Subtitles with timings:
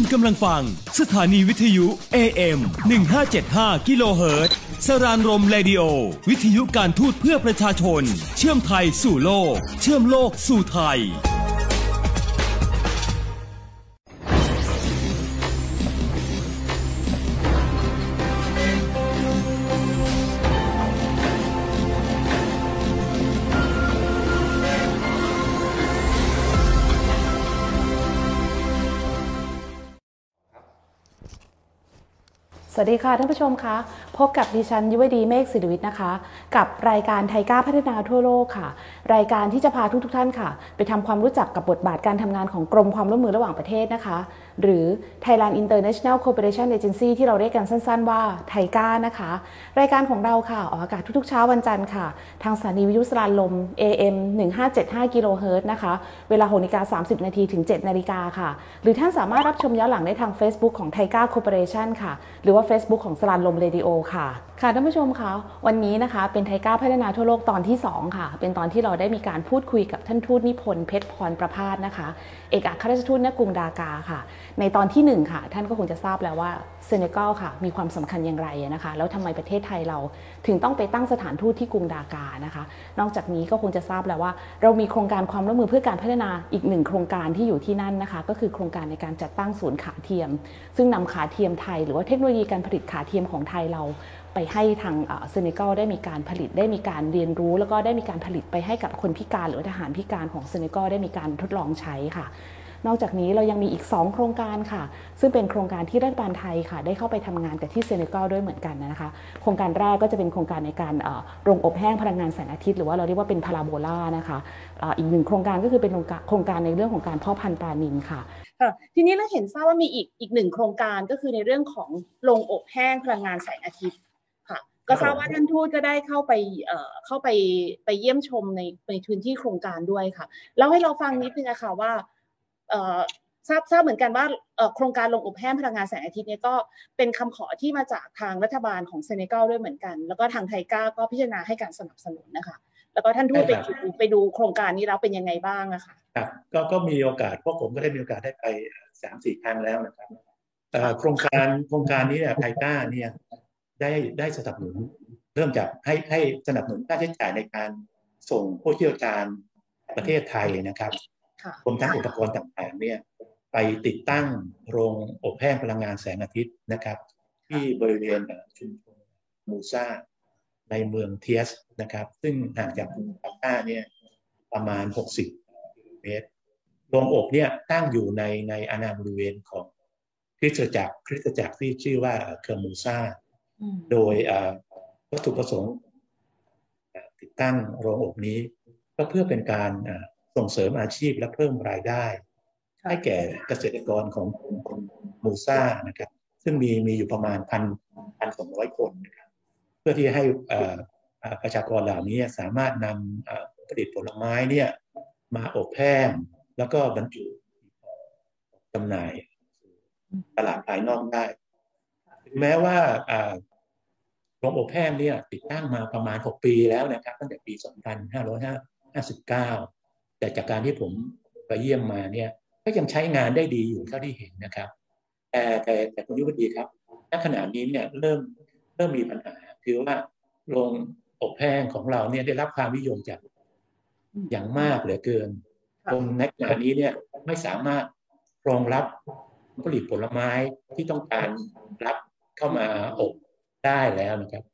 [0.00, 0.62] คุณกำลังฟัง
[1.00, 2.58] สถานีวิทยุ AM
[3.22, 5.82] 1575กิโลเฮิรตซ์สรานรมเรดิโอ
[6.28, 8.02] วิทยุการทูตเพื่อประชาชน
[8.36, 10.98] เชื่อมไทยสู่โลก เชื่อมโลกสู่ไทย
[32.78, 33.76] วัสดีค่ะท่านผู้ชมคะ
[34.18, 36.12] พบกับดิฉันยุวดีเมฆศิริวิทย์นะคะ
[36.56, 38.68] กับรายการไทยก้าพัฒนาทั่วโลกค่ะ
[39.14, 44.18] รายการที่จะพาทุกทท่านค่ะ ไปทำความรู้จักกับบทบาทการทำงานของกรมความร่วมมือระหว่างประเทศนะคะ
[44.62, 44.84] หรือ
[45.24, 49.30] Thailand International Cooperation Agency ที่เราเรียกกันสั้น ๆ ว่าไทยก้านะคะ
[49.80, 52.06] รายการของเราค่ะออกอากาศทุกๆเช้าวันจันทร์ค่ะ
[52.42, 54.16] ทางสถานีวิทยุสรานลม AM
[54.66, 55.92] 1575กิโลเฮิรตซ์นะคะ
[56.30, 58.50] เวลา6นาฬิกา30 นาทีถึง 7 นาฬิกาค่ะ
[58.82, 65.32] หรือท่านสามารถรับชมย้อนหลังได้ทาง Facebook ของ TICA Cooperation ค่ะ หรือว่า Facebook ของสราญรมเรดิโอค่ะ ค่ะท่านผู้ชมคะ
[65.66, 72.08] วันนี้นะคะเป็น TICA พัฒนาทั่วโลกตอนที่ 2 ค่ะ เป็นตอนที่เราได้มีการพูดคุยกับท่านทูตนิพนธ์เพ็ชรพรประภาสนะคะ
[72.50, 74.20] เอกอัครราชทูตณกรุงดาการ์ค่ะ
[74.60, 76.50] ในตอนที่ 1 ค่ะ ท่านก็คงจะทราบแล้วว่า
[76.86, 79.98] เซเนกัลค่ะ มีความสำคัญอย่างไรนะคะ แล้วทำไมประเทศไทยเรา
[80.46, 82.62] ถึงต้องไปตั้งสถานทูตที่กรุงดาการ์นะคะ
[83.00, 84.32] นอกจากนี้ก็คงจะทราบแล้วว่า
[84.62, 90.30] เรามีโครงการความร่วมมือเพื่อการพัฒนาอีกหนึ่งโครงการที่อยู่ที่นั่นนะคะ ก็คือโครงการในการจัดตั้งศูนย์ขาเทียม
[90.76, 93.82] ซึ่งนำขาเทียมไทย หรือว่าเทคโนโลยีการผลิตขาเทียมของไทยเรา
[94.38, 94.96] ไปให้ทาง
[95.30, 102.26] เซเนกัลได้มีการผลิตได้มีการเรียนรู้ แล้วก็ได้มีการผลิตไปให้กับคนพิการหรือทหารพิการของเซเนกัลได้มีการทดลองใช้ค่ะ
[102.86, 104.82] นอกจากนี้เรายังมีอีก 2 โครงการค่ะ
[105.20, 109.08] ซึ่งเป็นโครงการที่รัฐบาลไทยค่ะ ได้เข้าไปทำงานกับที่เซเนกัลด้วยเหมือนกันนะคะ
[109.42, 110.94] โครงการแรกก็จะเป็นโครงการในการ
[111.44, 114.38] โรงอบแห้งพลังงานแสงอาทิตย์ หรือว่าเราเรียกว่าเป็นพาราโบลานะคะ
[114.98, 115.92] อีกหนึ่งโครงการก็คือเป็น
[116.28, 118.20] โครงการในเรื่องของการพาะพันธุ์ปลานิลค่ะ
[118.94, 121.90] ทีนี้เราเห็นทราบว่ามีอีกอีกหนึ่งโครงการก็คือในเรื่องของ
[122.24, 123.98] โรงอบแห้งพลังงานแสงอาทิตย์
[124.88, 126.32] ก็ทราบว่าท่านทูตก็ได้เข้าไป
[126.66, 127.28] เอ่อเข้าไป
[127.84, 130.26] ไปเยี่ยมชมในในพื้นที่โครงการด้วยค่ะ
[130.56, 131.92] เล่าให้เราฟังนิดนึงอะค่ะว่า
[132.70, 132.98] เอ่อ
[133.48, 134.24] ทราบทราบเหมือนกันว่า
[134.76, 136.54] โครงการลงอบแห้งพลังงานแสงอาทิตย์เนี่ยก็
[136.96, 142.56] เป็นคำขอที่มาจากทางรัฐบาลของเซเนกัลด้วยเหมือนกัน แล้วก็ทางไทก้าก็พิจารณาให้การสนับสนุนนะคะ
[142.94, 148.46] แล้วก็ท่านทูตไปดูไปดูโครงการนี้แล้วเป็นยังไงบ้างอะคะครับก็ก็มีโอกาสพวกผมก็ได้มีโอกาสได้ไป
[149.02, 150.08] สามสี่ครั้งแล้วนะครับ
[150.98, 153.08] โครงการโครงการนี้เนี่ยไทก้าเนี่ย
[153.80, 154.76] ได้ได้สนับสนุน
[155.34, 157.70] เริ่มจากให้ให้สนับสนุนค่าใช้จ่ายในการ
[158.30, 159.24] ส่งผู้เชี่ยวชาญ
[159.96, 160.92] ประเทศไทยนะครับ
[161.64, 162.98] รวมทั้งอุปกรณ์ต่างๆเนี่ย
[163.52, 163.56] ไป
[163.86, 164.26] ติดตั้ง
[164.70, 164.94] โรง
[165.24, 166.98] อบแห้งพลังงานแสงอาทิตย์นะครับ
[167.48, 168.20] ที่บริเวณ
[168.58, 168.98] ชุมชน
[169.50, 169.86] มูซา
[170.70, 171.48] ในเมืองเทียส
[171.80, 173.84] นะครับ ซึ่งห่างจากกรุงดาการ์เนี่ย
[174.52, 174.84] ประมาณ
[175.44, 176.28] 60 เมตร
[176.90, 179.66] โรงอบเนี่ยตั้งอยู่ในในอาณาบริเวณของ
[180.38, 182.98] คริสตจักรคริสตจักรที่ชื่อว่าเคอร์มูซา
[183.90, 184.14] โดย
[185.12, 185.74] วัตถุประสงค์
[187.20, 188.38] ติดตั้งโรงอบนี้
[188.96, 189.70] ก็เพื่อเป็นการ
[190.36, 192.04] ส่งเสริมอาชีพและเพิ่มรายได้
[192.84, 193.18] ให้แก่
[193.48, 194.26] เกษตรกรของ
[194.68, 194.80] คน
[195.24, 196.10] มูซ่านะครับ
[196.44, 197.62] ซึ่งมีมีอยู่ประมาณพัน
[198.18, 199.28] พันสองร้อยคนนะครับ
[199.80, 200.24] เพื่อที่ให้
[201.42, 204.68] ประชากรเหล่านี้สามารถนำผลิตผลไม้เนี่ย
[205.36, 206.08] มาอบแห้ง
[206.58, 207.24] แล้วก็บรรจุ
[208.74, 209.12] จำหน่าย
[210.36, 211.24] ตลาดภายนอกได้
[212.24, 212.76] ถึงแม้ว่า
[214.40, 217.52] โรงอบแห้งเนี่ยติดตั้งมาประมาณ 6 ปีแล้วนะครับ ตั้งแต่ปี
[218.46, 220.92] 2559 แต่จากการที่ผม
[221.46, 222.30] ไปเยี่ยมมาเนี่ย
[222.64, 224.68] ก็ยังใช้งานได้ดีอยู่เท่าที่เห็นนะครับ
[225.32, 226.66] แต่แต่แต่คุณยุวดีครับ
[227.10, 228.20] ณขณะนี้เนี่ยเริ่ม
[228.76, 229.94] เริ่มมีปัญหาคือว่า
[230.48, 230.72] โรง
[231.22, 233.18] อบแห้งของเราเนี่ยได้รับความนิยมจาก
[234.30, 235.28] อย่างมากเหลือเกิน
[235.92, 236.92] ตรงในขณะนี้เนี่ย
[237.26, 237.84] ไม่สามารถ
[238.48, 238.84] รองรับ
[239.64, 240.30] ผลิตผลไม้
[240.76, 241.28] ที่ต้องการ
[241.86, 241.96] รับ
[242.38, 242.66] เข้ามา
[243.00, 243.12] อบ
[243.66, 244.44] ได้แล้วนะครับ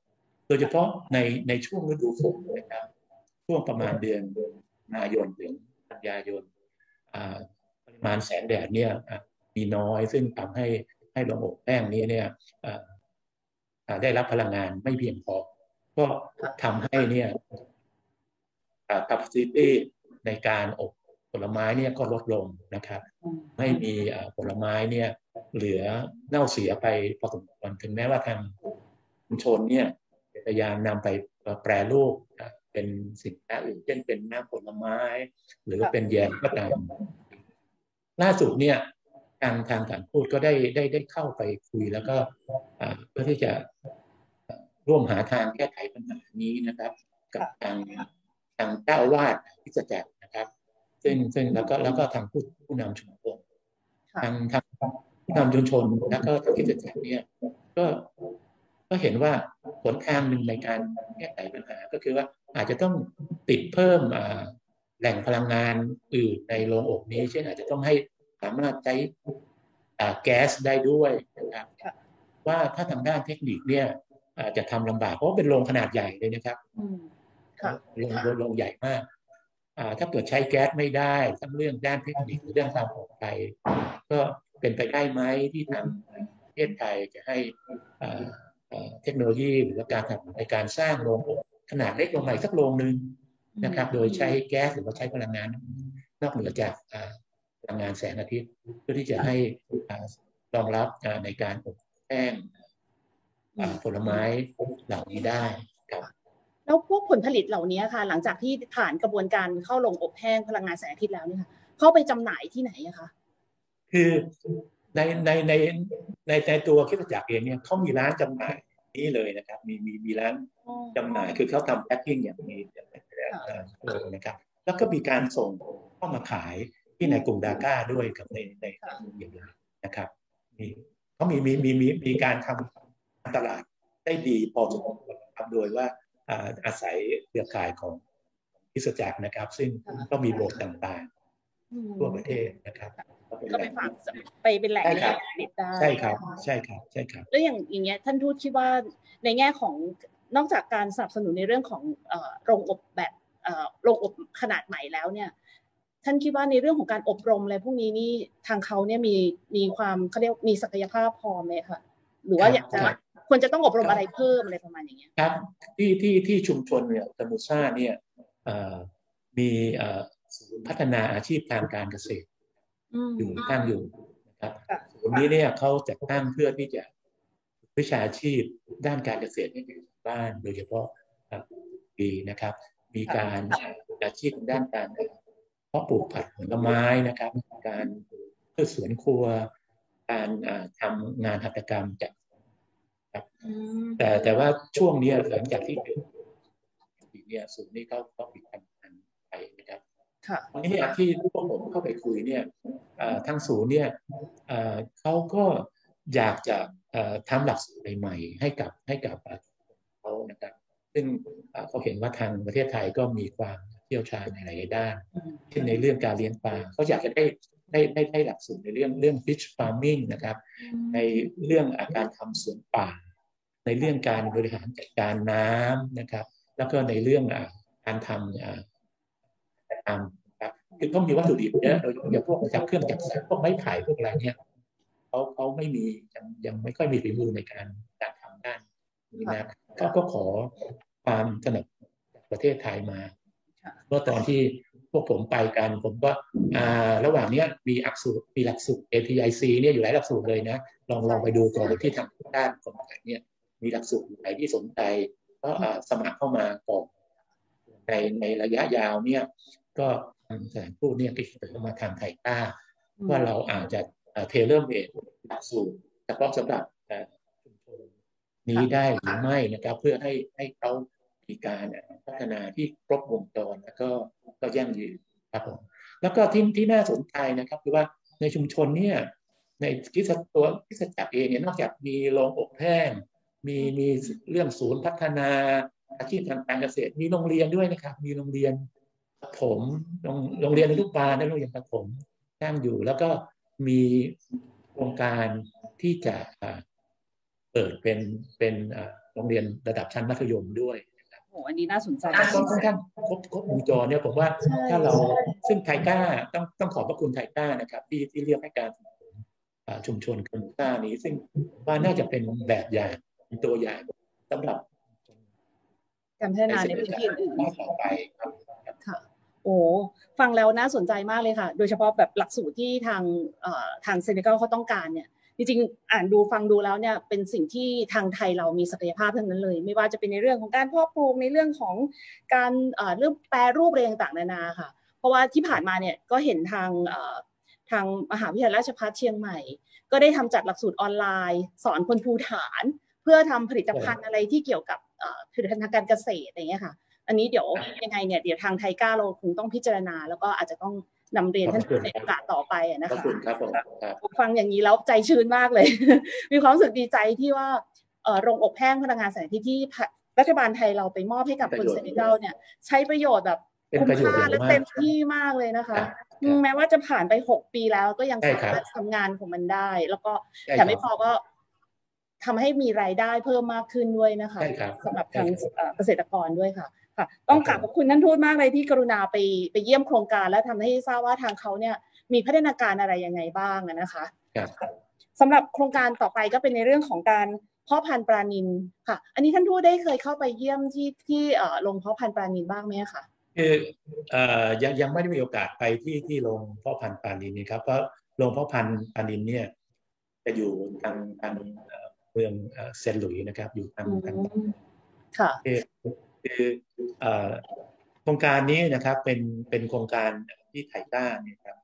[0.46, 1.18] โดยเฉพาะใน
[1.48, 2.84] ในช่วงฤดูฝนนะครับ
[3.46, 4.22] ช่วงประมาณเดือน
[4.94, 5.52] นายนถึง
[5.90, 6.42] กันยายน
[7.84, 8.92] ปริมาณแสงแดดเนี่ย
[9.56, 10.66] มีน้อยซึ่งทำให้
[11.12, 12.26] ให้รงอบแป้งนี้เนี่ย
[14.02, 15.36] ได้รับพลังงานไม่เพียงพอ
[15.96, 16.04] ก็
[16.62, 17.28] ทำให้เนี่ย
[19.08, 19.68] capacity
[20.26, 20.90] ในการอบ
[21.32, 23.00] ผลไม้เนี่ยก็ลดลงนะครับ
[23.58, 23.92] ไม่มี
[24.36, 25.08] ผลไม้เนี่ย
[25.54, 25.82] เหลือ
[26.30, 26.86] เน่าเสียไป
[27.18, 28.40] พอสมควรถึงแม้ว่าทาง
[29.34, 29.86] ชุมชนเนี่ย
[30.46, 31.08] พยายามนำไป
[31.62, 32.14] แปรรูป
[32.72, 32.86] เป็น
[33.22, 34.98] สินค้าอื่นเช่นเป็นน้ำผลไม้
[35.66, 36.70] หรือเป็นแยมก็ตาม
[38.22, 38.78] ล่าสุดเนี่ย
[39.42, 42.16] ทางทางการพูดก็ได้ได้ได้เข้าไปคุยแล้วก็
[43.10, 43.52] เพื่อที่จะ
[44.88, 46.92] ร่วมหาทางแก้ไขปัญหานี้นะครับ
[47.34, 47.76] กับทาง
[48.58, 50.46] ทางเจ้าวาดพิจารณานะครับ
[51.02, 53.36] ซึ่งซึ่งแล้วก็แล้วก็ทางผู้ผู้นำชุมชน
[54.22, 54.64] ทางทาง
[55.24, 57.22] ผู้นำชุมชนแล้วก็ทางกิจจักรเนี่ย
[57.76, 57.84] ก็
[58.94, 59.32] ก็เห็นว่า
[59.82, 60.80] ผลทางหนึ่งในการ
[61.18, 62.24] แก้ไขปัญหาก็คือว่า
[62.56, 62.94] อาจจะต้อง
[63.48, 64.00] ติดเพิ่ม
[65.00, 65.74] แหล่งพลังงาน
[66.14, 67.94] อื่นในโรงอบนี้ เช่นอาจจะต้องให้
[68.42, 68.94] สามารถใช้
[70.22, 71.66] แก๊สได้ด้วยนะครับ
[72.48, 73.86] ว่าถ้าทางด้านเทคนิคเนี่ย
[74.38, 76.56] อาจจะทำลำบากเพราะเป็นโรงขนาดใหญ่เลยนะครับ
[77.98, 79.02] โรงโรงใหญ่มาก
[79.98, 83.36] ถ้าเกิดใช้แก๊สไม่ได้ทั้งเรื่องด้านเทคนิคหรือเรื่องความปลอดภัย
[84.10, 84.18] ก็
[84.60, 85.84] เป็นไปได้ไหมที่ทาง
[86.44, 87.38] ประเทศไทยจะให้
[89.02, 91.38] เทคโนโลยีหรือการทำในการสร้างโรงอบ
[91.70, 92.94] ขนาดเล็กลงมาสักโรงหนึ่ง
[93.64, 95.48] นะครับ โดยใช้แก๊สหรือว่าใช้พลังงาน
[96.22, 96.72] นอกเหนือจาก
[97.60, 98.50] พลังงานแสงอาทิตย์
[98.80, 99.34] เพื่อที่จะให้
[100.54, 100.88] รองรับ
[101.24, 101.76] ในการอบ
[102.08, 102.32] แห้ง
[103.82, 104.20] ผลไม้
[104.86, 105.44] เหล่านี้ได้
[105.90, 106.02] ครับ
[106.66, 113.08] แล้วพวกผลผลิตเหล่านี้ค่ะ หลังจากที่ผ่านกระบวนการเข้าลงอบแห้งพลังงานแสงอาทิตย์แล้วเนี่ยค่ะเข้าไปจำหน่ายที่ไหนอะคะ
[113.92, 114.10] คือ
[114.96, 115.52] ในในใน
[116.28, 118.56] ในในตัวคิดจักรเองเนี่ยเขามีร้านจำหน่าย
[118.96, 120.34] นี้เลยนะครับ มีมีมีร้าน
[120.96, 122.60] จำหน่ายคือเขาทำแพ็คกิ้งอย่างนี้
[124.14, 125.50] นะครับแล้วก็มีการส่ง
[125.96, 126.54] เข้ามาขาย
[126.96, 128.64] ที่ในกลุ่มดาก้าด้วยกับในใน
[129.18, 129.44] อย่างนี้
[129.84, 130.08] นะครับ
[130.58, 130.66] มี
[131.14, 133.62] เขามีมีมีมีมีการทำตลาด
[134.04, 135.86] ได้ดีพอสมควรครับโดยว่า
[136.64, 136.96] อาศัย
[137.28, 137.92] เครือข่ายของ
[138.72, 139.70] พิสจักรนะครับ ซึ่ง
[140.10, 142.90] ก็มีโบสถ์ต่างๆทั่วประเทศนะครับ
[143.52, 143.90] ก็ไปฝาก
[144.42, 148.68] ไปเป็นแหล่งในการผลิตได้ใช่ครับใช่ครับใช่ครับ แล้วอย่างอย่างเงี้ยท่านทูตคิดว่า
[149.24, 149.74] ในแง่ของ
[150.36, 151.82] นอกจากการสนับสนุนในเรื่องของ
[152.44, 153.12] โรงอบแบบ
[153.82, 155.30] โรงอบขนาดใหม่แล้วเนี่ย
[156.04, 158.12] ท่านคิดว่าในเรื่องของการอบรมอะไรพวกนี้นี่
[158.46, 159.16] ทางเขาเนี่ยมี
[159.56, 161.80] มีความเขาเรียกมีศักยภาพพอไหมคะ
[162.26, 162.80] หรือว่าอยากจะ
[163.28, 165.32] ควรจะต้องอบรมอะไรเพิ่มอะไรประมาณอย่างเงี้ยครับ
[165.76, 167.94] ที่ที่ที่ชุมชนเนี่ยตมุซ่าเนี่ย
[169.38, 169.48] มี
[170.36, 172.26] ศูนย์พัฒนาอาชีพทางการเกษตร
[173.18, 173.82] อยู่ตั้งอยู่
[174.28, 174.52] นะครับ
[175.00, 176.82] ศูนย์นี้เนี่ยเขาจัดตั้งเพื่อที่จะ
[177.78, 178.42] วิชาชีพ
[178.86, 180.86] ด้านการเกษตรให้กับบ้านโดยเฉพาะ
[181.98, 182.54] ปีนะครับ
[182.96, 183.40] มีการ
[184.02, 184.88] อาชีพด้านการ
[185.68, 187.30] เพาะปลูกผักผลไม้นะครับ
[187.68, 187.86] การ
[188.54, 189.24] พืชสวนครัว
[190.12, 190.28] การ
[190.80, 192.12] ทำงานหัตถกรรมจาก
[193.14, 193.24] ครับ
[193.98, 195.76] แต่แต่ว่าช่วงนี้หลังจากที่
[197.28, 198.73] เนี่ยศูนย์นี้เขาเขาปิดการไปนะครับ
[200.52, 202.42] วันนี้เนี่ยที่พวกผมเข้าไปคุยเนี่ย
[203.26, 203.88] ทางศูนย์เนี่ย
[205.00, 205.44] เขาก็
[206.14, 206.56] อยากจะ
[207.30, 209.16] ทำหลักสูตรใหม่ๆให้กับให้กับ
[210.00, 210.52] เขานะครับ
[210.92, 211.04] ซึ่ง
[211.68, 214.94] เขาเห็นว่าทางประเทศไทยก็มีความเชี่ยวชาญในหลายด้าน
[215.50, 217.24] เช่นในเรื่องการเลี้ยงปลาเขาอยากจะได้
[217.72, 220.36] ได้ได้ได้หลักสูตรในเรื่องเรื่อง fish farming นะครับ
[220.94, 220.98] ใน
[221.46, 222.88] เรื่องอาการทำสวนป่า
[223.66, 226.26] ในเรื่องการบริหารจัดการน้ำนะครับ
[226.56, 227.24] แล้วก็ในเรื่อง
[227.86, 228.73] การทำ
[229.86, 234.36] ทำครับคือต้องมีวัตถุดิบเยอะโดยเฉพาะพวกจากเครื่องจักรสานพวกไม้ไผ่พวกอะไรเนี่ย
[235.08, 237.66] เขาเขาไม่มียังยังไม่ค่อยมีฝีมือในการ
[238.00, 238.60] การทำด้าน
[239.14, 240.24] นี้นะเขาก็ขอ
[241.04, 241.64] ความสนับ
[242.12, 243.00] จากประเทศไทยมา
[243.88, 244.40] เมื่อตอนที่
[244.92, 246.10] พวกผมไปกันผมก็
[246.56, 250.56] อ่าระหว่างเนี้ยมีอักสูตรมีหลักสูตร ATIC เนี่ยอยู่หลายหลักสูตรเลยนะ
[250.90, 253.20] ลองลองไปดูก่อนที่ทางด้านคนไทยเนี่ย
[253.62, 254.80] มีหลักสูตรไหนที่สนใจ
[255.42, 255.50] ก็
[255.90, 256.84] สมัครเข้ามาก่อน
[257.88, 259.22] ในในระยะยาวเนี่ย
[259.78, 259.88] ก็
[260.26, 262.38] ทางสถานทูตเนี่ยก็เสนอมาทาง TICA
[263.08, 263.80] ว่าเราอาจจะ
[264.28, 264.86] tailor-made
[265.26, 265.74] หลักสูตร
[266.06, 266.62] เฉพาะสำหรับ
[267.42, 267.78] ชุมชน
[268.50, 270.70] นี้ได้หรือไม่นะครับ เพื่อให้ให้เขา
[271.28, 271.66] มีการ
[272.06, 273.88] พัฒนาที่ครบวงจรแล้วก็
[274.40, 274.96] ก็ยั่งยืน
[275.32, 275.58] ครับผม
[276.02, 277.84] แล้วก็ที่ที่น่าสนใจนะครับคือว่า
[278.20, 278.96] ในชุมชนเนี่ย
[279.60, 279.64] ใน
[279.94, 282.90] คิสตัวคิสจักรเองเนี่ยนอกจากมีโรงอบแห้ง
[283.46, 283.88] มีมี
[284.30, 285.30] เรื่องศูนย์พัฒนา
[285.98, 288.52] อาชีพทางการเกษตรมีโรงเรียนด้วยนะครับ มีโรงเรียน
[289.24, 289.60] ประถม
[290.40, 291.84] โรงเรียนอนุบาลและโรงเรียนประถม
[292.42, 293.08] ตั้งอยู่ แล้วก็
[293.68, 293.80] มี
[294.72, 295.26] โครงการ
[295.82, 296.16] ที่จะ
[297.52, 297.98] เปิดเป็น
[298.38, 298.54] เป็น
[299.14, 300.76] โรงเรียนระดับชั้นมัธยมด้วย
[301.30, 302.04] โอ้อันนี้น่าสนใจ
[302.34, 302.76] ค่อนข้าง
[303.08, 304.28] ครบครบวงจรเนี่ยผมว่า
[304.70, 304.92] ถ้าเรา
[305.48, 305.98] ซึ่งไทก้า
[306.34, 308.70] ต้องต้องขอบพระคุณไทก้านะครับ ที่ที่เรียกให้การ
[309.86, 311.14] ชุมชนคอมมูต้านี้ ซึ่ง
[311.66, 312.90] ว่าน่าจะเป็นแบบอย่าง
[313.26, 313.80] เป็นตัวอย่าง
[314.30, 314.58] สำหรับ
[316.20, 317.84] การพัฒนาในพื้นที่อื่นต่อไป
[318.18, 318.43] ครับค่ะ
[319.44, 319.56] โอ้
[320.18, 323.02] ฟังแล้วน่าสนใจมากเลยค่ะ โดยเฉพาะแบบหลักสูตรที่ทาง
[323.86, 331.76] ทางเซนิเกลเขาต้องการเนี่ยจริงๆอ่านดูฟังดูแล้วเนี่ยเป็นสิ่งที่ทางไทยเรามีศักยภาพทั้งนั้นเลย ไม่ว่าจะเป็นในเรื่องของการเพาะปลูกในเรื่องของ
[332.34, 332.52] การ
[332.98, 336.70] เรื่องแปรรูปเรียงต่างนานาค่ะ เพราะว่าที่ผ่านมาเนี่ยก็เห็นทาง
[337.70, 339.38] ทางมหาวิทยาลัยราชภัฏเชียงใหม่
[339.92, 342.64] ก็ได้ทำจัดหลักสูตรออนไลน์ สอนคนภูฐาน
[343.02, 344.78] เพื่อทำผลิตภัณฑ์อะไรที่เกี่ยวกับ
[345.34, 346.74] ผลิตภัณฑ์ทางการเกษตรอย่างเงี้ยค่ะ
[347.08, 347.46] อันนี้เดี๋ยว
[347.84, 350.74] ยังไงเนี่ยเดี๋ยวทางไทก้าเราคงต้องพิจารณา แล้วก็อาจจะต้อง
[351.16, 353.50] นำเรียนท่านขอบคุณในโอกาสต่อไปอะนะขอบคะคุณครับผม
[353.82, 355.66] ครับฟังอย่างนี้แล้วใจชื้นมากเลย
[356.32, 357.48] มีความรู้สึกดีใจที่ว่า
[358.04, 359.58] เอ่อโรงอบแห้งพลังงานแสงอาทิตย์ที่
[360.18, 362.34] รัฐบาลไทยเราไปมอบให้กับคนประโยชน์เซนิกัลเนี่ย
[362.66, 365.86] ใช้ประโยชน์แบบเป็นคุ้มประโยชน์ค่าอย่างและมากเต็มที่มากเลยนะคะครับ
[366.22, 370.12] อืมแม้ว่าจะผ่านไปหกปีแล้วก็ยังใช่สาครับมารถทำงานของมันได้ แล้วก็
[370.46, 371.10] ใช่แต่ไม่ครับพอก็
[372.24, 379.16] ทำให้มีรายได้เพิ่มมากขึ้นด้วยนะคะใช่ครับสำหรับใช่ทางครับเอ่อเกษตรกรด้วยค่ะ ค่ะต้องกราบขอบคุณท่านทูตมากเลยที่กรุณาไป
[379.52, 381.74] ไปเยี่ยมโครงการ และทำให้ทราบว่าทางเขาเนี่ย
[382.12, 384.04] มีพัฒนาการอะไรยังไงบ้างอะนะคะ
[384.36, 384.48] ครับ
[385.20, 387.26] สำหรับโครงการต่อไปก็เป็นในเรื่องของการ
[387.66, 388.48] เพาะพันธุ์ปลานิน
[388.88, 393.02] ค่ะ อันนี้ท่านทูตได้เคยเข้าไปเยี่ยมที่ที่เอ่อโรงเพาะพันธุ์ปลานินบ้างไหมคะ
[393.36, 393.52] คือ
[394.10, 397.80] เอ่อยังยังไม่ได้มีโอกาสไปที่ที่โรงเพาะพันธุ์ปลานินนี่ครับเพราะ
[398.16, 399.44] โรงเพาะพันธุ์ปลานินเนี่ย
[400.24, 401.32] จะอยู่ทางทาง
[401.66, 404.48] เอ่อเมืองเอ่อเซนต์หลุยส์นะครับ อยู่ทางอืทางม
[405.18, 405.30] ค่ะ
[406.24, 407.30] คือคือเอ่อ
[408.02, 410.10] โครงการนี้นะครับเป็นเป็นโครงการ
[410.50, 411.56] ที่ไทยก้าเนี่ยครับ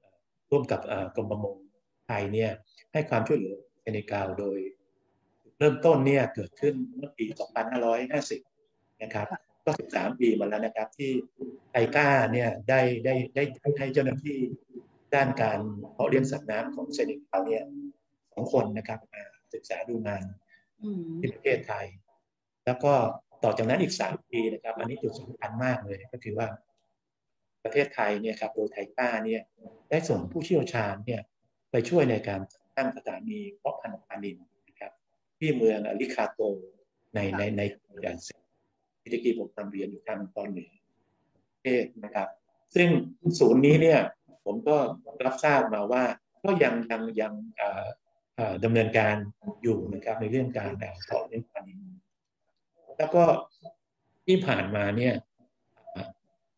[0.00, 0.16] เอ่อ
[0.50, 1.56] ร่วมกับเอ่อกรมประมง
[2.06, 2.50] ไทยเนี่ย
[2.92, 4.58] ให้ความช่วยเหลือเซเนกัลโดย
[5.58, 7.24] เริ่มต้นเนี่ยเกิดขึ้นเมื่อปี
[7.94, 9.26] 2550 นะครับ
[9.64, 11.10] ก็ 13 ปีมาแล้วนะครับ ที่
[11.70, 13.42] ไทยก้าเนี่ยได้ได้ได้
[13.78, 14.38] ให้เจ้าหน้าที่
[15.14, 15.60] ด้านการ
[15.92, 17.64] เพาะเลี้ยงสัตว์น้ำของเซเนกัลเนี่ย
[18.32, 19.22] สองคนนะครับมา
[19.54, 20.22] ศึกษาดูงาน
[20.82, 21.86] อืมที่ประเทศไทย
[22.66, 22.94] แล้วก็
[23.44, 26.46] ต่อจากนั้นอีกสามปีนะครับ อันนี้จุดสำคัญมากเลยก็คือว่า
[27.64, 29.42] ประเทศไทยเนี่ยครับโดยไทยก้าเนี่ย
[29.90, 31.20] ได้ส่งผู้เชี่ยวชาญเนี่ย
[31.70, 32.40] ไปช่วยในการ
[32.76, 34.36] ตั้งสถานีเพาะพันธุ์ปลานิน
[34.68, 34.92] นะครับ
[35.38, 36.40] ที่เมืองอลิคาโต
[37.14, 37.62] ในในใน
[38.04, 38.28] ย่างเซ
[39.02, 40.72] ที่ตะกี้ผมนำเรียนอยู่ทางตอนเหนือ
[41.54, 42.28] ประเทศนะครับ
[42.74, 42.88] ซึ่ง
[43.38, 44.00] ศูนย์นี้เนี่ย
[44.44, 44.76] ผมก็
[45.26, 46.04] รับทราบมาว่า
[46.44, 47.32] ก็ยังยังยัง
[48.64, 49.14] ดำเนินการ
[49.62, 51.42] อยู่นะครับในเรื่องการเอ่อเพาะเลี้ง
[52.98, 53.24] แล้วก็
[54.26, 55.14] ที่ผ่านมาเนี่ย
[55.92, 56.08] เอ่อ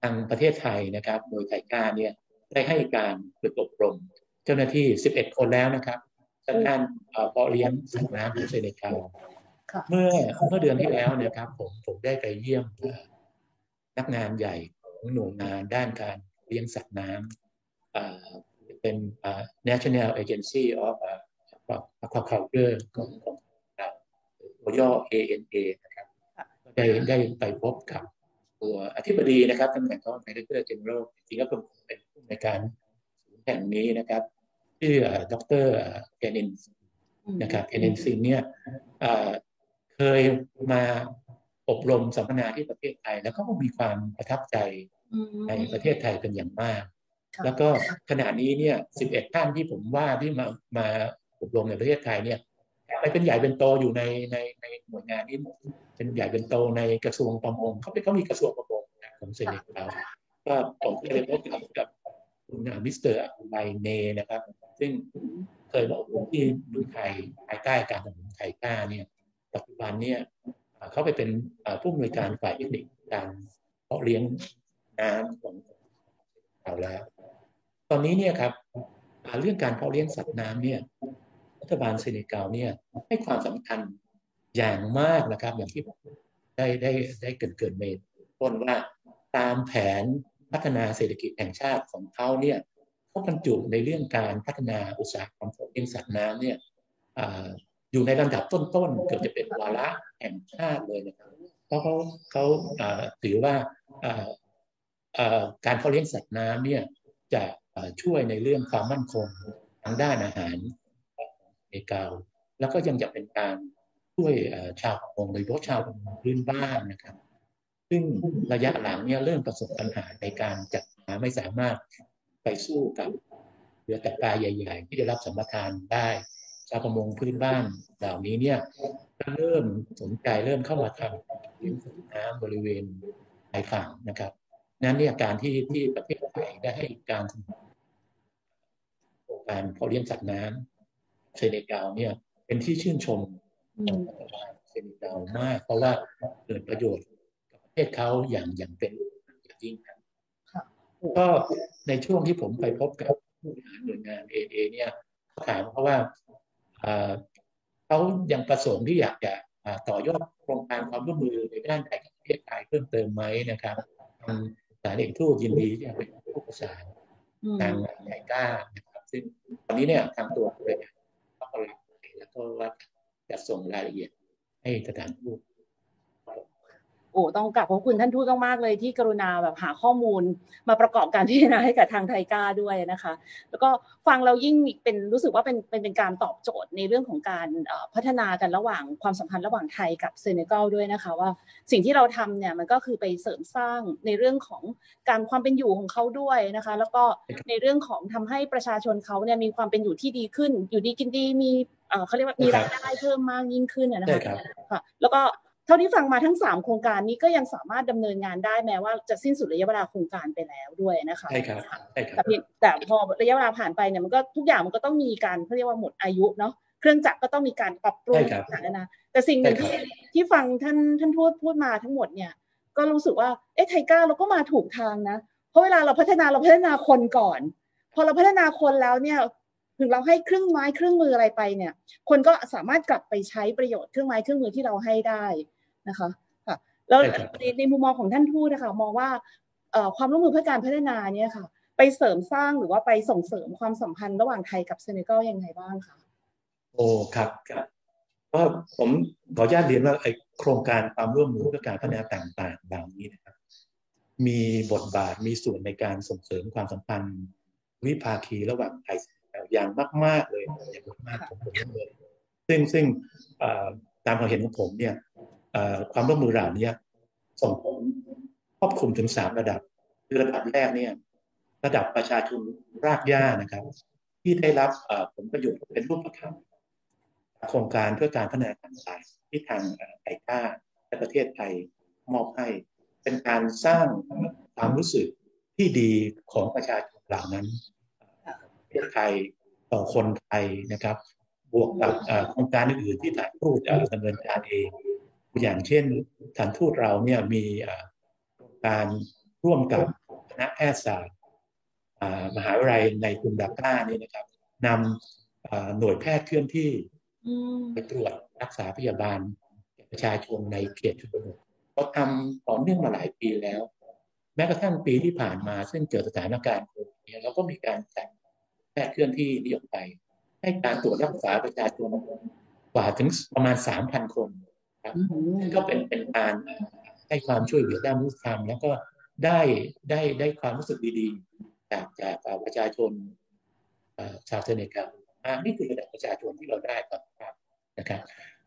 [0.03, 2.13] ทางประเทศไทยนะครับ โดยไทยก้าเนี่ย
[2.53, 3.95] ได้ให้การฝึกอบรม
[4.45, 5.99] เจ้าหน้าที่ 11 คนแล้วนะครับ
[6.47, 8.95] ทางด้านเอ่อเพาะเลี้ยงสัตว์น้ำของเซเนกัล
[9.73, 10.09] ค่ะเมื่อ
[10.49, 13.01] เมื่อเดือนที่แล้วเนะครับ ผมผมได้ไปเยี่ยมเอ่อ
[13.99, 18.27] นักงานใหญ่ของหน่วยงานด้านการเลี้ยงสัตว์น้ำเอ่อ
[18.81, 21.13] เป็นเอ่อ National Agency of เอ่
[21.79, 23.37] อ Aquaculture ของของ
[23.77, 23.89] เรา
[24.61, 25.94] ตัวย่อ ANA นะครับ
[26.77, 28.03] ได้ได้ไปพบกับ
[28.63, 32.59] ตัวอธิบดีนะครับตำแหน่งเขา Director General จริงๆก็เป็นเป็นผู้ในวยการ
[33.27, 34.23] ศูนย์แห่งนี้นะครับ
[34.81, 34.97] ชื่อ
[35.33, 35.67] ดร
[36.19, 36.49] เกนิน
[37.25, 38.43] อืมนะครับเอเนนซินเนี่ย
[39.01, 39.31] เอ่อ
[39.97, 40.23] เคย
[40.73, 40.83] มา
[41.71, 44.57] อบรมสัมมนาที่ประเทศไทย แล้วก็มีความประทับใจ
[45.13, 46.83] อืมในประเทศไทยเป็นอย่างมาก
[47.37, 47.69] ค่ะแล้วก็
[48.11, 50.47] ขณะนี้เนี่ย 11 ท่านที่ผมว่าที่มา
[50.79, 50.87] มา
[51.41, 52.39] อบรมในประเทศไทยเนี่ย
[53.01, 55.57] ไปเป็นใหญ่เป็นโตอยู่ในในในหน่วยงานนี้หมด
[55.97, 59.89] เป็นใหญ่เป็นโตในกระทรวงประมงเขาเป็นเขามีกระทรวงประมงนะของเซเนกัล
[60.47, 61.89] ก็ผมก็เลยพบกับกับ
[62.47, 64.41] คุณมิสเตอร์ไบเนนะครับ
[64.79, 64.91] ซึ่ง
[65.71, 67.11] เคยมาอบรมที่เมืองไทย
[67.47, 69.05] ภายใต้การสนับสนุนไทยก้าเนี่ย
[69.55, 70.19] ปัจจุบันเนี่ย
[70.93, 71.31] เขาไปเป็น
[71.81, 73.29] ผู้อำนวยการฝ่ายเทคนิคการ
[73.85, 74.23] เพาะเลี้ยง
[75.01, 75.55] น้ำของ
[76.63, 77.03] เราแล้ว
[77.91, 78.53] ตอนนี้เนี่ยครับ
[79.41, 80.81] เรื่องการเพาะเลี้ยงสัตว์น้ำเนี่ย
[81.65, 82.71] รัฐบาลเซเนกัลเนี่ย
[83.09, 83.81] ให้ความสำคัญ
[84.57, 85.83] อย่างมากนะครับ อย่างที่
[86.57, 86.93] ได้ได้
[87.23, 87.83] ได้เกรินเกรินๆไป
[88.41, 88.75] ต้นว่า
[89.37, 90.05] ตามแผน
[90.53, 92.59] พัฒนาเศรษฐกิจแห่งชาติของเขาเนี่ย
[93.09, 96.57] เขาบรรจุในเรื่องการพัฒนาอุตสาหกรรมเพาะเลี้ยงสัตว์น้ำเนี่ย
[97.19, 97.21] อ
[97.93, 99.89] อยู่ในลำดับต้นๆเกือบจะเป็นวาระ
[100.21, 101.29] แห่งชาติเลยนะครับ
[101.67, 101.95] เพราะเขา
[102.33, 102.45] เขา
[103.23, 103.55] ถือว่า
[105.67, 106.83] การเพาะเลี้ยงสัตว์น้ำเนี่ย
[107.35, 107.45] จะ
[108.03, 109.29] ช่วยในเรื่องความมั่นคง
[109.85, 110.57] ทางด้านอาหาร
[111.89, 112.05] เกา
[112.61, 113.57] แล้วก็ยังจะเป็นการ
[114.15, 114.35] ช่วย
[114.83, 117.17] ชาวประมงโดยเฉพาะชาวประมงพื้นบ้านนะครับ
[117.91, 118.03] ซึ่ง
[118.53, 121.77] ระยะหลังเนี่ยเริ่มประสบปัญหาในการจัดหาไม่สามารถ
[122.43, 123.11] ไปสู้กับ
[123.83, 126.09] เรือต่ปลาใหญ่ ๆ ที่ได้รับสัมปทานได้
[126.69, 127.65] ชาวประมงพื้นบ้าน
[127.99, 128.59] เหล่านี้เนี่ย
[129.21, 129.65] ก็เริ่ม
[130.01, 132.85] สนใจเริ่มเข้ามาทำเลี้ยงสัตว์น้ำบริเวณ
[133.51, 134.33] ชายฝั่งนะครับ
[134.83, 137.75] นั้นเนี่ยการที่ที่ประเทศไทยได้ให้การสนับสนุน
[139.25, 140.74] โครงการเพาะเลี้ยงสัตว์น้ำ
[141.37, 142.13] เซเนกัลเนี่ย
[142.47, 143.21] เป็นที่ชื่นชม
[143.79, 145.93] อืของมรัฐบาลเซเนกัลมาก เพราะว่า
[146.47, 147.05] เกิดประโยชน์
[147.51, 148.93] กับประเทศเขาอย่างอย่างเป็น
[149.45, 149.99] อย่างยิ่งครับ
[150.53, 150.63] ค่ะ
[151.19, 151.27] ก็
[151.89, 154.89] ในช่วงที่ผมไปพบกับผู้บริหารหน่วยงานเอเอเนี่ย
[155.31, 155.97] เขาถามเพราะว่า
[156.81, 157.11] เอ่อ
[157.87, 157.99] เขา
[158.33, 159.33] ยังประสงค์ที่อยากจะ
[159.65, 163.77] อ่าต่อยอดโครงการความร่วมมือในด้านไทยกับประเทศไทยเพิ่มเติมไหมนะครับ
[164.23, 164.37] ทาง
[164.71, 166.83] สถานเอกทูตยินดีที่จะเป็นผู้ประสาน
[167.45, 167.75] อืมทาง
[168.07, 169.23] ไทยก้านะครับซึ่ง
[169.65, 170.95] ตอนนี้เนี่ยทางตัวผู้บริหาร
[171.37, 171.79] เขาก็รับ
[172.19, 172.69] แล้ว ก็ว่า
[173.31, 174.11] จะส่งรายละเอียด
[174.63, 175.39] ให้สถานทูต
[177.15, 180.23] โอ้ต้องกราบขอบคุณท่านทูตมากๆเลยที่กรุณาแบบหาข้อมูล
[180.69, 183.13] มาประกอบการพิจารณาให้กับทางไทยก้าด้วยนะคะ
[183.51, 183.69] แล้วก็
[184.07, 187.49] ฟังเรายิ่งเป็นรู้สึกว่าเป็นเป็นเป็นการตอบโจทย์ในเรื่องของการ
[187.95, 191.31] พัฒนากันระหว่างความสัมพันธ์ระหว่างไทยกับเซเนกัลด้วยนะคะ ว่า
[191.71, 194.63] สิ่งที่เราทำเนี่ยมันก็คือไปเสริมสร้างในเรื่องของ
[195.09, 197.05] การความเป็นอยู่ของเขาด้วยนะคะ แล้วก็
[197.49, 201.53] ในเรื่องของทำให้ประชาชนเขาเนี่ยมีความเป็นอยู่ที่ดีขึ้น อยู่ดีกินดีมี
[202.07, 204.37] เขาเรียกว่ามีรายได้เพิ่มมากยิ่งขึ้นนะคะ
[204.71, 205.23] ค่ะ แล้วก็
[205.67, 211.59] เท่าที่ฟังมาทั้ง 3 โครงการนี้ก็ยังสามารถดำเนินงานได้แม้ว่าจะสิ้นสุดระยะเวลาโครงการไปแล้วด้วยนะคะใช่ครับ
[211.93, 219.73] ใช่ครับแต่เพียงแต่พอระยะเวลาผ่านไปเนี่ยมันก็ทุกอย่างมันก็ต้องมีการเขาเรียกว่าหมดอายุเนาะเครื่องจักรก็ต้องมีการปรับปรุงต่างๆนะแต่สิ่งหนึ่งที่
[220.15, 222.33] ที่ฟังท่านท่านพูดพูดมาทั้งหมดเนี่ย
[222.77, 225.17] ก็รู้สึกว่าเอ๊ะไทก้าเราก็มาถูกทางนะ
[225.51, 227.41] เพราะเวลาเราพัฒนาเราพัฒนาคนก่อน
[227.95, 229.19] พอเราพัฒนาคนแล้วเนี่ย
[229.79, 231.73] ถึงเราให้เครื่องไม้เครื่องมืออะไรไปเนี่ย
[232.11, 235.25] คนก็สามารถกลับไปใช้ประโยชน์เครื่องไม้เครื่องมือที่เราให้ได้
[235.89, 236.09] นะคะ
[236.47, 236.57] ค่ะ
[236.89, 237.01] แล้ว
[237.41, 239.09] ในในมุมมองของท่านทูตนะคะมองว่า
[239.97, 241.45] ความร่วมมือเพื่อการพัฒนาเนี่ยค่ะ
[241.77, 245.97] ไปเสริมสร้างหรือว่าไปส่งเสริมความสัมพันธ์ระหว่างไทยกับเซเนกัลยังไงบ้างคะ
[246.75, 247.67] โอ้ครับครับ
[248.33, 248.43] ก็
[248.79, 248.91] ผม
[249.37, 250.07] ขออนุญาตเรียนว่าไอ
[250.39, 253.35] โครงการความร่วมมือเพื่อการพัฒนาต่างๆเหล่านี้นะครับ
[254.27, 254.41] มี
[254.73, 257.19] บทบาทมีส่วนในการส่งเสริมความสัมพันธ์
[257.87, 258.99] วิภาคีระหว่างไทย
[259.53, 259.69] อย่าง
[260.05, 261.89] มาก ๆเลยอย่างมากๆผมผมเลย
[262.49, 262.85] ซึ่งซึ่ง
[264.07, 264.95] ตามความเห็นของผมเนี่ย
[265.93, 266.71] ความร่วมมือเหล่านี้
[267.43, 267.81] ส่งผล
[268.59, 269.61] ครอบคลุมถึงสามระดับ
[270.07, 270.93] คือระดับแรกเนี่ย
[271.65, 272.41] ระดับประชาชน
[272.85, 273.63] รากหญ้านะครับ
[274.23, 274.71] ที่ได้รับ
[275.15, 276.35] ผลประโยชน์เป็นรูปธรรม
[277.49, 279.63] โครงการเพื่อการพัฒนาต่างๆที่ทาง
[280.03, 280.41] ไอก้า
[280.87, 281.53] และประเทศไทย
[282.13, 282.49] มอบให้
[283.03, 283.87] เป็นการสร้าง
[284.57, 285.07] ความรู้สึก
[285.57, 285.93] ที่ดี
[286.33, 289.13] ของประชาชนเหล่านั้นประเทศไทย
[289.73, 290.97] ต่อคนไทยนะครับ
[291.53, 291.93] บวกกับ
[292.31, 293.59] โครงการอื่นๆที่ถ่ายรูป
[293.93, 294.69] ดำเนินการเอง
[295.43, 295.85] อย่างเช่น
[296.37, 297.45] ฐานทูตเราเนี่ยมี
[298.67, 298.87] การ
[299.45, 299.81] ร่วมกับ
[300.31, 301.17] คณะแพทยศาสตร์
[302.37, 304.27] มหาวิทยาลัยในกรุงดาก้านี่นะครับ
[304.67, 306.71] นำหน่วยแพทย์เคลื่อนที่
[307.73, 309.19] ไปตรวจรักษาพยาบาล
[309.91, 311.27] ประชาชนในเขตชุมชน
[311.75, 313.61] เราทำต่อเนื่องมาหลายปีแล้ว
[314.37, 318.09] แม้กระทั่งปีที่ผ่านมา ซึ่งเกิดสถานการณ์โควิดเราก็มีการจัด
[318.75, 319.77] แพทย์เคลื่อนที่นี้ออกไป
[320.41, 321.89] ให้การตรวจรักษาประชาชน
[322.75, 324.29] กว่าถึงประมาณสามพันคน
[324.85, 324.95] ครับ
[325.55, 326.35] ก็เป็นเป็นการ
[327.09, 328.71] ให้ความช่วยเหลือด้านมนุษยธรรมแล้วก็
[329.25, 329.41] ได้
[329.91, 332.91] ได้ได้ความรู้สึกดีๆ จากจากประชาชน
[334.29, 334.89] ชาวเซเนกัล
[335.45, 337.03] นี่คือระดับประชาชนที่เราได้ครับ
[337.79, 338.01] นะครับ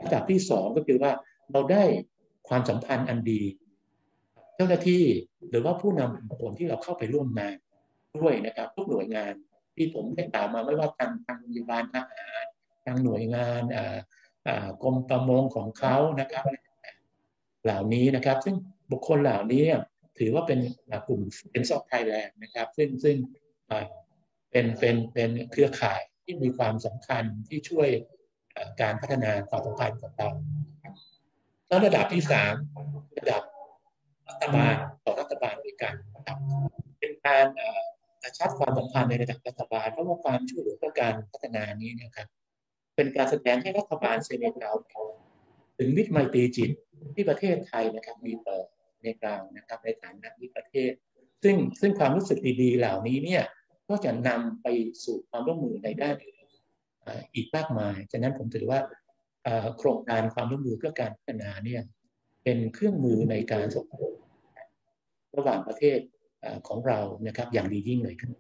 [0.06, 1.12] ระดับที่สองก็คือว่า
[1.52, 1.84] เราได้
[2.50, 3.42] ความสัมพันธ์อันดี
[4.56, 5.04] เจ้าหน้าที่
[5.50, 7.56] หรือว่าผู้นำคนที่เราเข้าไปร่วมงาน
[8.18, 9.34] ด้วยนะครับทุกหน่วยงาน
[9.78, 12.46] ที่ผมได้กล่าวมาไม่ว่าทางทางโรงพยาบาลทหาร
[12.86, 13.62] ทางหน่วยงาน
[14.82, 16.46] กรมประมงของเขานะครับ
[17.64, 18.56] เหล่านี้นะครับ ซึ่ง
[18.92, 19.64] บุคคลเหล่านี้
[20.20, 20.60] ถือว่าเป็น
[21.08, 23.16] กลุ่มเป็นซอฟไทยแลนด์นะครับ ซึ่งซึ่ง
[24.52, 27.90] เป็นเป็นเป็นเครือข่ายที่มีความสำคัญที่ช่วย
[28.82, 30.30] การพัฒนาความสัมพันธ์ของเรา
[31.68, 32.54] แล้วระดับที่สาม
[33.20, 33.44] ระดับ
[34.30, 36.38] รัฐบาลต่อรัฐบาลด้วยกันนะครับ
[37.00, 37.46] เป็นการ
[38.38, 42.28] ชับความสัมพันธ์ในระดับรัฐบาลเพราะว่าความช่วยเหลือเพื่อการพัฒนานี้นะครับ
[42.96, 44.76] เป็นการแสดงให้รัฐบาลเซเนกัล
[45.78, 46.72] ถึงมิตรไมตรีจิต
[47.16, 48.58] ที่ประเทศไทยนะครับมีต่อ
[49.04, 50.92] ในกลางนะครับในฐานะมิตรประเทศ
[51.44, 53.44] ซึ่งซึ่งความรู้สึกดีๆเหล่านี้เนี่ย
[53.90, 54.68] ก็จะนำไป
[55.04, 56.36] สู่ความร่วมมือในด้านอื่น
[57.34, 58.80] อีกมากมายฉะนั้นผมถือว่า
[59.78, 61.82] โครงการความร่วมมือเพื่อการพัฒนาเนี่ย
[62.44, 63.86] เป็นเครื่องมือในการส่ง
[65.38, 66.00] ระหว่างประเทศ
[66.68, 68.32] ของเรานะครับอย่างดียิ่งเลยครับ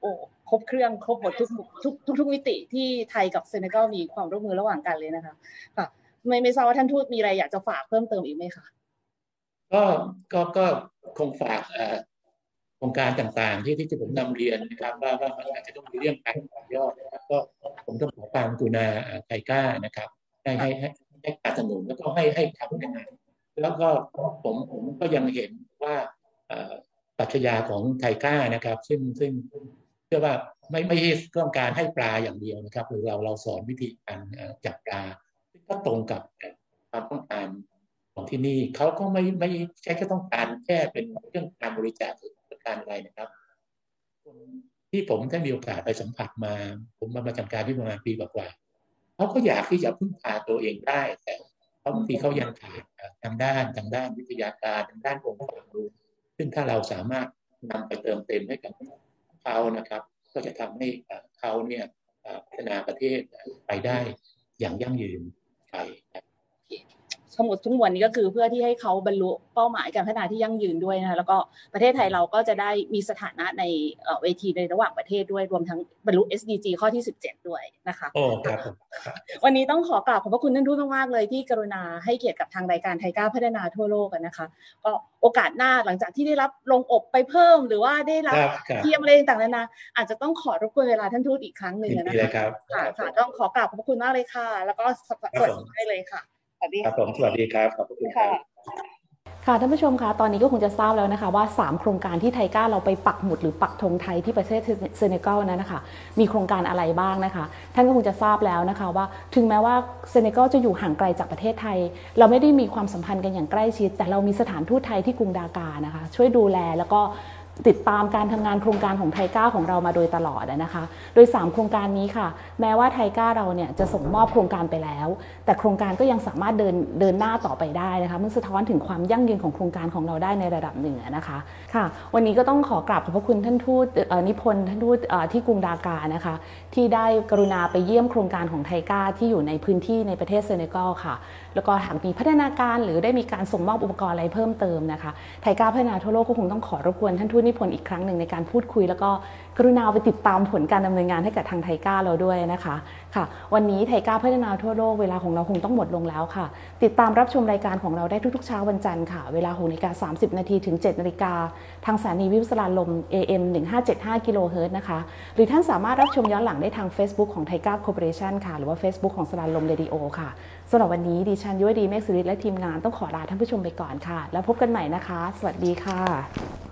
[0.00, 0.10] โอ้
[0.50, 1.48] ครบเครื่องครบหมดทุก
[1.84, 5.34] ทุกทุกทุกมิติที่ไทยกับเซเนกัลมีความร่วมมือระหว่างกันเลยนะคะ
[5.76, 5.86] ค่ะ
[6.26, 8.66] ไม่ไม่ทราบว่าท่านทูตมีอะไรอยากจะฝากเพิ่มเติมอีกไหมคะ
[9.72, 9.82] ก็
[10.32, 10.66] ก็ก็
[11.18, 11.62] คงฝาก
[12.76, 17.38] โครงการต่างๆ ที่ที่จะผมนำเรียนนะครับ ว่าว่ามันอาจจะต้องมีเรื่องการต่อยอดนะครับก็
[17.86, 18.86] ผมต้องขอความกุณา
[19.26, 20.08] ไทก้านะครับ
[20.42, 20.88] ให้ให้ให้
[21.22, 23.88] ให้การสนับสนุนแล้วก็ให้ให้คำแนะนำแล้วก็
[24.44, 25.50] ผมผมก็ยังเห็น
[25.84, 25.94] ว่า
[27.18, 29.32] ปัจจัยของไทก้านะครับ ซึ่งซึ่ง
[30.08, 30.34] ชื่อว่า
[30.70, 34.18] ไม่ไม่ใช่ต้องการให้ปลาอย่างเดียวนะครับหรือเราเราสอนวิธีการ
[34.64, 35.02] จับปลา
[35.68, 36.22] ก็ตรงกับ
[36.90, 37.46] ความต้องการ
[38.14, 39.50] ของที่นี่เขาก็ไม่ไม่
[39.82, 42.32] ใช่แค่ต้องการแค่เป็นเรื่องการบริจาคหรือ
[42.66, 43.28] การอะไรนะครับ
[44.90, 46.54] ที่ผมได้มีโอกาสไปสัมผัสมา
[46.98, 48.48] ผมมาประจำการที่ประมาณปีกว่า
[49.16, 51.34] เขาก็อยากที่จะพึ่งพาตัวเองได้แต่
[51.94, 52.82] บางทีเขายังขาด
[53.22, 55.88] ทางด้านทางด้านวิทยาการทางด้านองค์ความรู้
[56.42, 57.28] ซึ่งถ้าเราสามารถ
[57.70, 58.72] นำไปเติมเต็มให้กับ
[59.42, 60.88] เขานะครับ ก็จะทำให้
[61.38, 61.84] เขาเนี่ย
[62.46, 63.20] พัฒนาประเทศ
[63.66, 63.98] ไปได้
[64.60, 65.22] อย่างยั่งยืน
[65.70, 65.76] ไป
[67.36, 71.36] ทั้งหมดทั้งมวลนี้ก็คือเพื่อที่ให้เขาบรรลุเป้าหมายการพัฒนาที่ยั่งยืนด้วยนะคะแล้วก็
[71.74, 73.64] ประเทศไทยเราก็จะได้มีสถานะใน
[74.04, 79.14] เอ่อเวทีในระหว่างประเทศด้วยรวมทั้งบรรลุ SDG ข้อที่ 17 ด้วยนะคะโอ้ครับผมครับ
[79.44, 84.46] วันนี้ต้องขอกราบขอบพระคุณท่านทูตมากๆเลยที่กรุณาให้เกียรติกับทางรายการไทยก้าวพัฒนาทั่วโลกกันนะคะ
[84.84, 89.64] ก็โอกาสหน้าหลังจากที่ได้รับลงอบไปเพิ่ม หรือว่าได้รับครับครับเทียมอะไรต่างๆนานา
[89.96, 96.22] อาจจะต้องขอรบกวนเวลาท่านทูตอีกครั้งหนึ่งยินนะดีเลยคะครับค่ะค่ะต้องขอกราบขอบพระคุณมากเลยค่ะ แล้วก็สวัสดีได้เลยค่ะ
[96.62, 98.36] สวัสดีครับผมสวัสดีครับขอบพระคุณครัค่ะบ
[99.46, 104.60] ค่ะท่านผู้ชมคะตอนนี้ก็คงจะทราบแล้วนะคะว่า 3 โครงการที่ไทก้าเราไปปักหมุดหรือปักธงไทยที่ประเทศ
[104.98, 105.80] เซเนกัลนั้นนะคะ
[106.18, 107.44] มีโครงการอะไรบ้างนะคะ
[107.74, 109.74] ท่านก็คงจะทราบแล้วนะคะว่าถึงแม้ว่า
[110.10, 111.78] เซเนกัลจะอยู่ห่างไกลจากประเทศไทย
[112.18, 117.00] เราไม่ได้มีความสัมพันธ์กันอย่างใกล้ชิด แต่เรามีสถานทูตไทยที่กรุงดากานะคะ ช่วยดูแลแล้วก็
[117.68, 120.82] ติดตามการทำงานโครงการของไทก้าของเรามาโดยตลอดนะคะ
[121.14, 122.26] โดย 3 โครงการนี้ค่ะ
[122.60, 125.08] แม้ว่าไทก้าเราเนี่ยจะส่งมอบโครงการไปแล้ว
[125.44, 131.38] แต่โครงการก็ยังสามารถเดินเดินหน้าต่อไปได้นะคะมันสะท้อนถึงความยั่งยืนของโครงการของเราได้ในระดับหนึ่งนะคะ
[131.74, 131.84] ค่ะ
[132.14, 133.86] วันนี้ก็ต้องขอกราบขอบพระคุณท่านทูต
[134.28, 134.98] นิพนธ์ท่านทูต
[135.32, 136.34] ที่กรุงดากานะคะ
[136.74, 141.14] ที่ได้กรุณาไปเยี่ยมโครงการของไทก้าที่อยู่ในพื้นที่ในประเทศเซเนกัลค่ะ
[141.54, 145.10] แล้วก็หากมีพัฒนาการหรือได้มีการส่งมอบอุปกรณ์อะไรเพิ่มเติมนะคะ
[145.42, 149.10] ไทก้าพัฒนาทั่วโลกก็คงต้องขอรบกวนท่านทูตนิพนธ์อีกครั้งหนึ่งในการพูดคุย แล้วก็
[149.56, 152.76] กรุณาไปติดตามผลการดำเนินงานให้กับทางไทก้าเราด้วยนะคะ
[153.14, 153.24] ค่ะ
[153.54, 156.46] วันนี้ TICA พัฒนาทั่วโลกเวลาของเราคงต้องหมดลงแล้วค่ะ
[156.82, 161.32] ติดตามรับชมรายการของเราได้ทุกๆ เช้าวันจันทร์ค่ะ เวลา6นาฬิกา30 นาทีถึง 7 นาฬิกา
[161.86, 163.42] ทางสถานีวิทยุสราญรมย์ AM
[163.84, 164.98] 1575กิโลเฮิรตซ์นะคะ
[165.34, 170.28] หรือท่านสามารถรับชมย้อนหลังได้ทาง Facebook ของ TICA Cooperation ค่ะ หรือว่า Facebook ของสราญรมเรดิโอค่ะ
[170.70, 176.69] สำหรับวันนี้ดิฉันยุวดีเมฆสุริและทีมงานต้องขอลาท่านผู้ชมไปก่อนค่ะ แล้วพบกันใหม่นะคะ สวัสดีค่ะ